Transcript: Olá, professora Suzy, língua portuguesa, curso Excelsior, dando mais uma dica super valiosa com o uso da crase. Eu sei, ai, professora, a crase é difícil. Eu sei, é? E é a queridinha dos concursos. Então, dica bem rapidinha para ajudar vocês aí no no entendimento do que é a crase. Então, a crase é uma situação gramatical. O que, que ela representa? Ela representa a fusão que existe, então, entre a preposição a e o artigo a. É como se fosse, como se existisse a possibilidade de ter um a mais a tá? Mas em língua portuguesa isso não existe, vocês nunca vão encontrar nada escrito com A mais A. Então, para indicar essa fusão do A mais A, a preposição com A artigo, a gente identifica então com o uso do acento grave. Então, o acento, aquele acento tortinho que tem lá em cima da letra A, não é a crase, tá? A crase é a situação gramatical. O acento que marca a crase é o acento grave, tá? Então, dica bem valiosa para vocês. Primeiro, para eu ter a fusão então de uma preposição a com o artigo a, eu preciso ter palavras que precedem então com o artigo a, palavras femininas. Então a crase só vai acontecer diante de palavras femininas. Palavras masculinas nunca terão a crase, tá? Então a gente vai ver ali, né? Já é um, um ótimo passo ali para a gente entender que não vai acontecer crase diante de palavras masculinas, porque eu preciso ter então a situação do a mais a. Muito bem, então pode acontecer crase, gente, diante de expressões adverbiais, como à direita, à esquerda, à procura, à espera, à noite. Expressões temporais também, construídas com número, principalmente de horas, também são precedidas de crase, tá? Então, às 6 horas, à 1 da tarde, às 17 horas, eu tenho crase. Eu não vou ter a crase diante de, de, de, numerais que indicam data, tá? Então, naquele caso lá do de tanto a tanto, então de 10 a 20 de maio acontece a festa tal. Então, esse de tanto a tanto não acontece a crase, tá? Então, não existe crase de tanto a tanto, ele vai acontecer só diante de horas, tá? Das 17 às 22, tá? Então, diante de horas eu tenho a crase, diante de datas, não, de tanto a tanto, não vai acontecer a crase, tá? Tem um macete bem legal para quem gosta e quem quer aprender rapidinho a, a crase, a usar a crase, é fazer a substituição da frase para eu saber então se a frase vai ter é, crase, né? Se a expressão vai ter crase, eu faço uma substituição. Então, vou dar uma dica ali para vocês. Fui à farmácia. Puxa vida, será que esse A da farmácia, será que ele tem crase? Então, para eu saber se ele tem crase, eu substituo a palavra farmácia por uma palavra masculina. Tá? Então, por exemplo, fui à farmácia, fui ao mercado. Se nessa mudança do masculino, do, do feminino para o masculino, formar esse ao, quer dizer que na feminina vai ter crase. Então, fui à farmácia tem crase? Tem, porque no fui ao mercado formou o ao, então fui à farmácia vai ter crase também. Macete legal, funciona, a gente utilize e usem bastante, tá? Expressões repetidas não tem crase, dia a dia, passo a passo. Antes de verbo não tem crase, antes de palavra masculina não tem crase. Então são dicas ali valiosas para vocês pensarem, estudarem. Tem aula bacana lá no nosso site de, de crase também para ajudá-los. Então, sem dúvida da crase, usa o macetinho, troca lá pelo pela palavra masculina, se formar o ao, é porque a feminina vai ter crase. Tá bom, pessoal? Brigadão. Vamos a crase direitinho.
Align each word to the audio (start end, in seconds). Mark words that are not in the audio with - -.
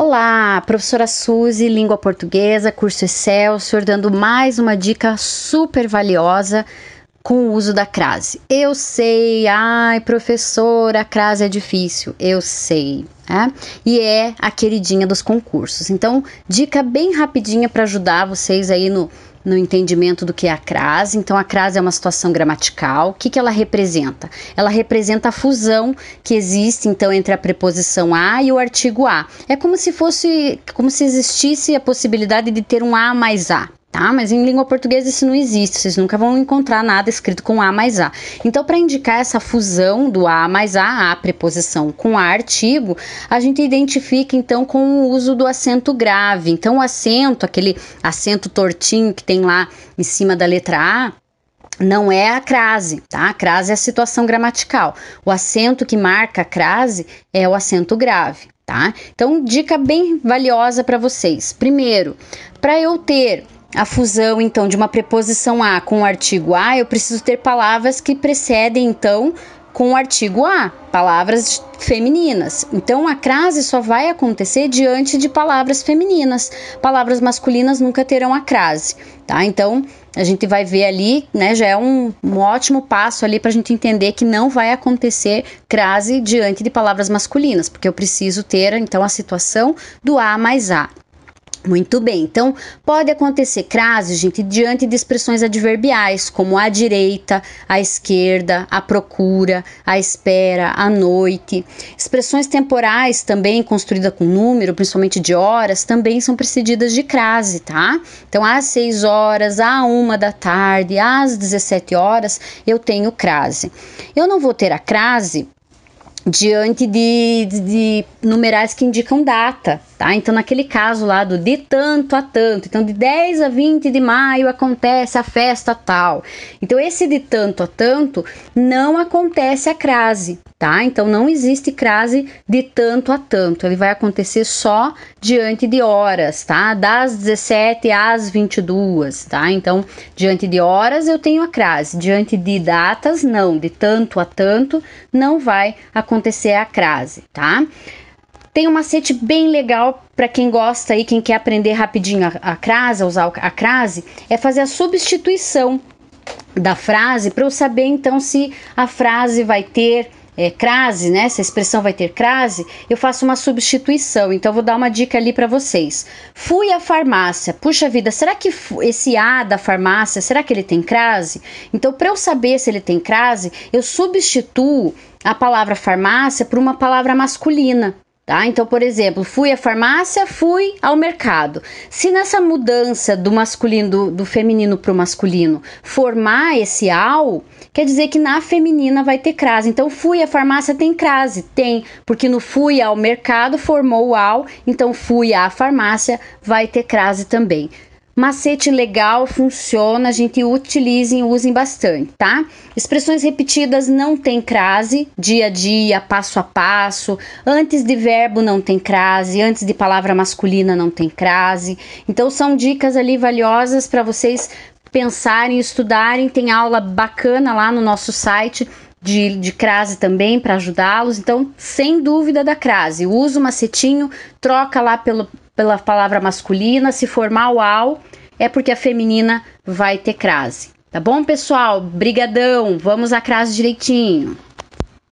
Olá, 0.00 0.62
professora 0.64 1.08
Suzy, 1.08 1.68
língua 1.68 1.98
portuguesa, 1.98 2.70
curso 2.70 3.04
Excelsior, 3.04 3.84
dando 3.84 4.12
mais 4.12 4.56
uma 4.60 4.76
dica 4.76 5.16
super 5.16 5.88
valiosa 5.88 6.64
com 7.20 7.48
o 7.48 7.52
uso 7.52 7.74
da 7.74 7.84
crase. 7.84 8.40
Eu 8.48 8.76
sei, 8.76 9.48
ai, 9.48 9.98
professora, 9.98 11.00
a 11.00 11.04
crase 11.04 11.42
é 11.42 11.48
difícil. 11.48 12.14
Eu 12.16 12.40
sei, 12.40 13.06
é? 13.28 13.52
E 13.84 13.98
é 13.98 14.36
a 14.38 14.52
queridinha 14.52 15.04
dos 15.04 15.20
concursos. 15.20 15.90
Então, 15.90 16.22
dica 16.46 16.80
bem 16.80 17.16
rapidinha 17.16 17.68
para 17.68 17.82
ajudar 17.82 18.24
vocês 18.24 18.70
aí 18.70 18.88
no 18.88 19.10
no 19.44 19.56
entendimento 19.56 20.24
do 20.24 20.34
que 20.34 20.46
é 20.46 20.52
a 20.52 20.58
crase. 20.58 21.18
Então, 21.18 21.36
a 21.36 21.44
crase 21.44 21.78
é 21.78 21.80
uma 21.80 21.92
situação 21.92 22.32
gramatical. 22.32 23.10
O 23.10 23.14
que, 23.14 23.30
que 23.30 23.38
ela 23.38 23.50
representa? 23.50 24.30
Ela 24.56 24.70
representa 24.70 25.28
a 25.28 25.32
fusão 25.32 25.94
que 26.22 26.34
existe, 26.34 26.88
então, 26.88 27.12
entre 27.12 27.32
a 27.32 27.38
preposição 27.38 28.14
a 28.14 28.42
e 28.42 28.52
o 28.52 28.58
artigo 28.58 29.06
a. 29.06 29.26
É 29.48 29.56
como 29.56 29.76
se 29.76 29.92
fosse, 29.92 30.60
como 30.74 30.90
se 30.90 31.04
existisse 31.04 31.74
a 31.74 31.80
possibilidade 31.80 32.50
de 32.50 32.62
ter 32.62 32.82
um 32.82 32.94
a 32.94 33.14
mais 33.14 33.50
a 33.50 33.68
tá? 33.90 34.12
Mas 34.12 34.32
em 34.32 34.44
língua 34.44 34.64
portuguesa 34.64 35.08
isso 35.08 35.26
não 35.26 35.34
existe, 35.34 35.78
vocês 35.78 35.96
nunca 35.96 36.16
vão 36.16 36.38
encontrar 36.38 36.82
nada 36.82 37.10
escrito 37.10 37.42
com 37.42 37.60
A 37.60 37.72
mais 37.72 37.98
A. 37.98 38.12
Então, 38.44 38.64
para 38.64 38.78
indicar 38.78 39.20
essa 39.20 39.40
fusão 39.40 40.10
do 40.10 40.26
A 40.26 40.48
mais 40.48 40.76
A, 40.76 41.12
a 41.12 41.16
preposição 41.16 41.90
com 41.90 42.16
A 42.18 42.22
artigo, 42.22 42.96
a 43.28 43.40
gente 43.40 43.62
identifica 43.62 44.36
então 44.36 44.64
com 44.64 45.02
o 45.02 45.08
uso 45.10 45.34
do 45.34 45.46
acento 45.46 45.92
grave. 45.92 46.50
Então, 46.50 46.78
o 46.78 46.80
acento, 46.80 47.44
aquele 47.44 47.76
acento 48.02 48.48
tortinho 48.48 49.14
que 49.14 49.24
tem 49.24 49.40
lá 49.40 49.68
em 49.96 50.02
cima 50.02 50.36
da 50.36 50.46
letra 50.46 50.78
A, 50.78 51.12
não 51.80 52.10
é 52.10 52.30
a 52.30 52.40
crase, 52.40 53.02
tá? 53.08 53.30
A 53.30 53.34
crase 53.34 53.70
é 53.70 53.74
a 53.74 53.76
situação 53.76 54.26
gramatical. 54.26 54.94
O 55.24 55.30
acento 55.30 55.86
que 55.86 55.96
marca 55.96 56.42
a 56.42 56.44
crase 56.44 57.06
é 57.32 57.48
o 57.48 57.54
acento 57.54 57.96
grave, 57.96 58.48
tá? 58.66 58.92
Então, 59.14 59.44
dica 59.44 59.78
bem 59.78 60.20
valiosa 60.22 60.82
para 60.82 60.98
vocês. 60.98 61.52
Primeiro, 61.52 62.16
para 62.60 62.80
eu 62.80 62.98
ter 62.98 63.44
a 63.74 63.84
fusão 63.84 64.40
então 64.40 64.66
de 64.66 64.76
uma 64.76 64.88
preposição 64.88 65.62
a 65.62 65.80
com 65.80 66.00
o 66.00 66.04
artigo 66.04 66.54
a, 66.54 66.78
eu 66.78 66.86
preciso 66.86 67.22
ter 67.22 67.38
palavras 67.38 68.00
que 68.00 68.14
precedem 68.14 68.86
então 68.86 69.34
com 69.78 69.92
o 69.92 69.96
artigo 69.96 70.44
a, 70.44 70.72
palavras 70.90 71.62
femininas. 71.78 72.66
Então 72.72 73.06
a 73.06 73.14
crase 73.14 73.62
só 73.62 73.80
vai 73.80 74.08
acontecer 74.08 74.66
diante 74.66 75.16
de 75.16 75.28
palavras 75.28 75.84
femininas. 75.84 76.50
Palavras 76.82 77.20
masculinas 77.20 77.78
nunca 77.78 78.04
terão 78.04 78.34
a 78.34 78.40
crase, 78.40 78.96
tá? 79.24 79.44
Então 79.44 79.84
a 80.16 80.24
gente 80.24 80.48
vai 80.48 80.64
ver 80.64 80.84
ali, 80.84 81.28
né? 81.32 81.54
Já 81.54 81.66
é 81.66 81.76
um, 81.76 82.12
um 82.24 82.38
ótimo 82.38 82.82
passo 82.82 83.24
ali 83.24 83.38
para 83.38 83.50
a 83.50 83.52
gente 83.52 83.72
entender 83.72 84.12
que 84.12 84.24
não 84.24 84.50
vai 84.50 84.72
acontecer 84.72 85.44
crase 85.68 86.20
diante 86.20 86.64
de 86.64 86.70
palavras 86.70 87.08
masculinas, 87.08 87.68
porque 87.68 87.86
eu 87.86 87.92
preciso 87.92 88.42
ter 88.42 88.72
então 88.72 89.00
a 89.00 89.08
situação 89.08 89.76
do 90.02 90.18
a 90.18 90.36
mais 90.36 90.72
a. 90.72 90.88
Muito 91.66 92.00
bem, 92.00 92.22
então 92.22 92.54
pode 92.86 93.10
acontecer 93.10 93.64
crase, 93.64 94.14
gente, 94.14 94.42
diante 94.44 94.86
de 94.86 94.94
expressões 94.94 95.42
adverbiais, 95.42 96.30
como 96.30 96.56
à 96.56 96.68
direita, 96.68 97.42
à 97.68 97.80
esquerda, 97.80 98.66
à 98.70 98.80
procura, 98.80 99.64
à 99.84 99.98
espera, 99.98 100.72
à 100.76 100.88
noite. 100.88 101.66
Expressões 101.96 102.46
temporais 102.46 103.22
também, 103.22 103.62
construídas 103.62 104.14
com 104.14 104.24
número, 104.24 104.72
principalmente 104.72 105.18
de 105.18 105.34
horas, 105.34 105.82
também 105.82 106.20
são 106.20 106.36
precedidas 106.36 106.92
de 106.92 107.02
crase, 107.02 107.60
tá? 107.60 108.00
Então, 108.28 108.44
às 108.44 108.66
6 108.66 109.02
horas, 109.02 109.58
à 109.58 109.84
1 109.84 110.16
da 110.16 110.30
tarde, 110.32 110.96
às 110.96 111.36
17 111.36 111.94
horas, 111.96 112.40
eu 112.66 112.78
tenho 112.78 113.10
crase. 113.10 113.72
Eu 114.14 114.28
não 114.28 114.38
vou 114.38 114.54
ter 114.54 114.70
a 114.70 114.78
crase 114.78 115.48
diante 116.28 116.86
de, 116.86 117.46
de, 117.46 117.60
de, 117.60 118.04
numerais 118.22 118.74
que 118.74 118.84
indicam 118.84 119.24
data, 119.24 119.80
tá? 119.98 120.14
Então, 120.14 120.32
naquele 120.32 120.62
caso 120.62 121.04
lá 121.04 121.24
do 121.24 121.36
de 121.36 121.58
tanto 121.58 122.14
a 122.14 122.22
tanto, 122.22 122.68
então 122.68 122.84
de 122.84 122.92
10 122.92 123.42
a 123.42 123.48
20 123.48 123.90
de 123.90 124.00
maio 124.00 124.48
acontece 124.48 125.18
a 125.18 125.24
festa 125.24 125.74
tal. 125.74 126.22
Então, 126.62 126.78
esse 126.78 127.08
de 127.08 127.18
tanto 127.18 127.64
a 127.64 127.66
tanto 127.66 128.24
não 128.54 128.96
acontece 128.96 129.68
a 129.68 129.74
crase, 129.74 130.38
tá? 130.56 130.84
Então, 130.84 131.08
não 131.08 131.28
existe 131.28 131.72
crase 131.72 132.28
de 132.48 132.62
tanto 132.62 133.10
a 133.10 133.18
tanto, 133.18 133.66
ele 133.66 133.74
vai 133.74 133.90
acontecer 133.90 134.44
só 134.44 134.94
diante 135.20 135.66
de 135.66 135.82
horas, 135.82 136.44
tá? 136.44 136.74
Das 136.74 137.16
17 137.16 137.90
às 137.90 138.30
22, 138.30 139.24
tá? 139.24 139.50
Então, 139.50 139.84
diante 140.14 140.46
de 140.46 140.60
horas 140.60 141.08
eu 141.08 141.18
tenho 141.18 141.42
a 141.42 141.48
crase, 141.48 141.98
diante 141.98 142.36
de 142.36 142.60
datas, 142.60 143.24
não, 143.24 143.58
de 143.58 143.68
tanto 143.68 144.20
a 144.20 144.24
tanto, 144.24 144.80
não 145.12 145.40
vai 145.40 145.74
acontecer 145.92 146.52
a 146.52 146.64
crase, 146.64 147.24
tá? 147.32 147.66
Tem 148.58 148.66
um 148.66 148.72
macete 148.72 149.14
bem 149.14 149.46
legal 149.46 150.02
para 150.16 150.26
quem 150.26 150.50
gosta 150.50 150.96
e 150.96 151.04
quem 151.04 151.20
quer 151.20 151.34
aprender 151.34 151.74
rapidinho 151.74 152.26
a, 152.26 152.54
a 152.54 152.56
crase, 152.56 153.04
a 153.04 153.06
usar 153.06 153.32
a 153.36 153.50
crase, 153.52 154.04
é 154.28 154.36
fazer 154.36 154.62
a 154.62 154.66
substituição 154.66 155.80
da 156.56 156.74
frase 156.74 157.30
para 157.30 157.44
eu 157.44 157.52
saber 157.52 157.84
então 157.84 158.18
se 158.18 158.52
a 158.76 158.88
frase 158.88 159.44
vai 159.44 159.62
ter 159.62 160.10
é, 160.36 160.50
crase, 160.50 161.08
né? 161.08 161.28
Se 161.28 161.40
a 161.40 161.42
expressão 161.42 161.82
vai 161.82 161.92
ter 161.92 162.08
crase, 162.08 162.66
eu 162.90 162.96
faço 162.96 163.24
uma 163.24 163.36
substituição. 163.36 164.32
Então, 164.32 164.52
vou 164.52 164.62
dar 164.64 164.74
uma 164.74 164.88
dica 164.88 165.18
ali 165.18 165.32
para 165.32 165.46
vocês. 165.46 166.04
Fui 166.34 166.72
à 166.72 166.80
farmácia. 166.80 167.54
Puxa 167.54 167.88
vida, 167.88 168.10
será 168.10 168.34
que 168.34 168.52
esse 168.82 169.16
A 169.16 169.44
da 169.44 169.56
farmácia, 169.56 170.20
será 170.20 170.42
que 170.42 170.52
ele 170.52 170.64
tem 170.64 170.82
crase? 170.82 171.40
Então, 171.72 171.92
para 171.92 172.08
eu 172.08 172.16
saber 172.16 172.58
se 172.58 172.68
ele 172.68 172.80
tem 172.80 172.98
crase, 172.98 173.52
eu 173.72 173.84
substituo 173.84 174.92
a 175.22 175.32
palavra 175.32 175.76
farmácia 175.76 176.44
por 176.44 176.58
uma 176.58 176.74
palavra 176.74 177.14
masculina. 177.14 177.94
Tá? 178.28 178.46
Então, 178.46 178.66
por 178.66 178.82
exemplo, 178.82 179.24
fui 179.24 179.50
à 179.50 179.56
farmácia, 179.56 180.26
fui 180.26 180.74
ao 180.82 180.94
mercado. 180.94 181.62
Se 181.88 182.10
nessa 182.10 182.42
mudança 182.42 183.16
do 183.16 183.32
masculino, 183.32 183.88
do, 183.88 184.10
do 184.10 184.26
feminino 184.26 184.76
para 184.76 184.92
o 184.92 184.94
masculino, 184.94 185.62
formar 185.82 186.58
esse 186.58 186.90
ao, 186.90 187.42
quer 187.72 187.86
dizer 187.86 188.08
que 188.08 188.18
na 188.18 188.42
feminina 188.42 189.02
vai 189.02 189.16
ter 189.16 189.32
crase. 189.32 189.70
Então, 189.70 189.88
fui 189.88 190.22
à 190.22 190.26
farmácia 190.26 190.74
tem 190.74 190.92
crase? 190.92 191.42
Tem, 191.54 191.86
porque 192.04 192.28
no 192.28 192.38
fui 192.38 192.82
ao 192.82 192.94
mercado 192.94 193.56
formou 193.56 194.08
o 194.08 194.14
ao, 194.14 194.44
então 194.66 194.92
fui 194.92 195.32
à 195.32 195.48
farmácia 195.48 196.20
vai 196.42 196.66
ter 196.66 196.82
crase 196.82 197.24
também. 197.24 197.70
Macete 198.18 198.68
legal, 198.68 199.28
funciona, 199.28 200.08
a 200.08 200.12
gente 200.12 200.42
utilize 200.42 201.16
e 201.16 201.22
usem 201.22 201.52
bastante, 201.52 202.10
tá? 202.18 202.44
Expressões 202.74 203.22
repetidas 203.22 203.86
não 203.86 204.16
tem 204.16 204.42
crase, 204.42 205.06
dia 205.16 205.46
a 205.46 205.48
dia, 205.48 206.00
passo 206.00 206.40
a 206.40 206.42
passo. 206.42 207.16
Antes 207.46 207.84
de 207.84 207.94
verbo 207.94 208.42
não 208.42 208.60
tem 208.60 208.76
crase, 208.76 209.40
antes 209.40 209.64
de 209.64 209.72
palavra 209.72 210.16
masculina 210.16 210.74
não 210.74 210.90
tem 210.90 211.08
crase. 211.08 211.78
Então 212.08 212.28
são 212.28 212.56
dicas 212.56 212.96
ali 212.96 213.16
valiosas 213.16 213.86
para 213.86 214.02
vocês 214.02 214.50
pensarem, 214.90 215.60
estudarem. 215.60 216.28
Tem 216.28 216.50
aula 216.50 216.80
bacana 216.80 217.54
lá 217.54 217.70
no 217.70 217.80
nosso 217.80 218.10
site 218.10 218.68
de, 219.00 219.36
de 219.36 219.52
crase 219.52 219.96
também 219.96 220.40
para 220.40 220.54
ajudá-los. 220.54 221.20
Então, 221.20 221.52
sem 221.56 222.02
dúvida 222.02 222.42
da 222.42 222.56
crase, 222.56 223.06
usa 223.06 223.38
o 223.38 223.42
macetinho, 223.44 224.10
troca 224.40 224.80
lá 224.80 224.98
pelo 224.98 225.28
pela 225.58 225.76
palavra 225.76 226.20
masculina, 226.20 226.92
se 226.92 227.04
formar 227.04 227.50
o 227.50 227.60
ao, 227.60 228.00
é 228.38 228.48
porque 228.48 228.70
a 228.70 228.76
feminina 228.76 229.42
vai 229.66 229.98
ter 229.98 230.14
crase. 230.14 230.70
Tá 230.88 231.00
bom, 231.00 231.24
pessoal? 231.24 231.80
Brigadão. 231.80 232.78
Vamos 232.78 233.12
a 233.12 233.20
crase 233.20 233.56
direitinho. 233.56 234.38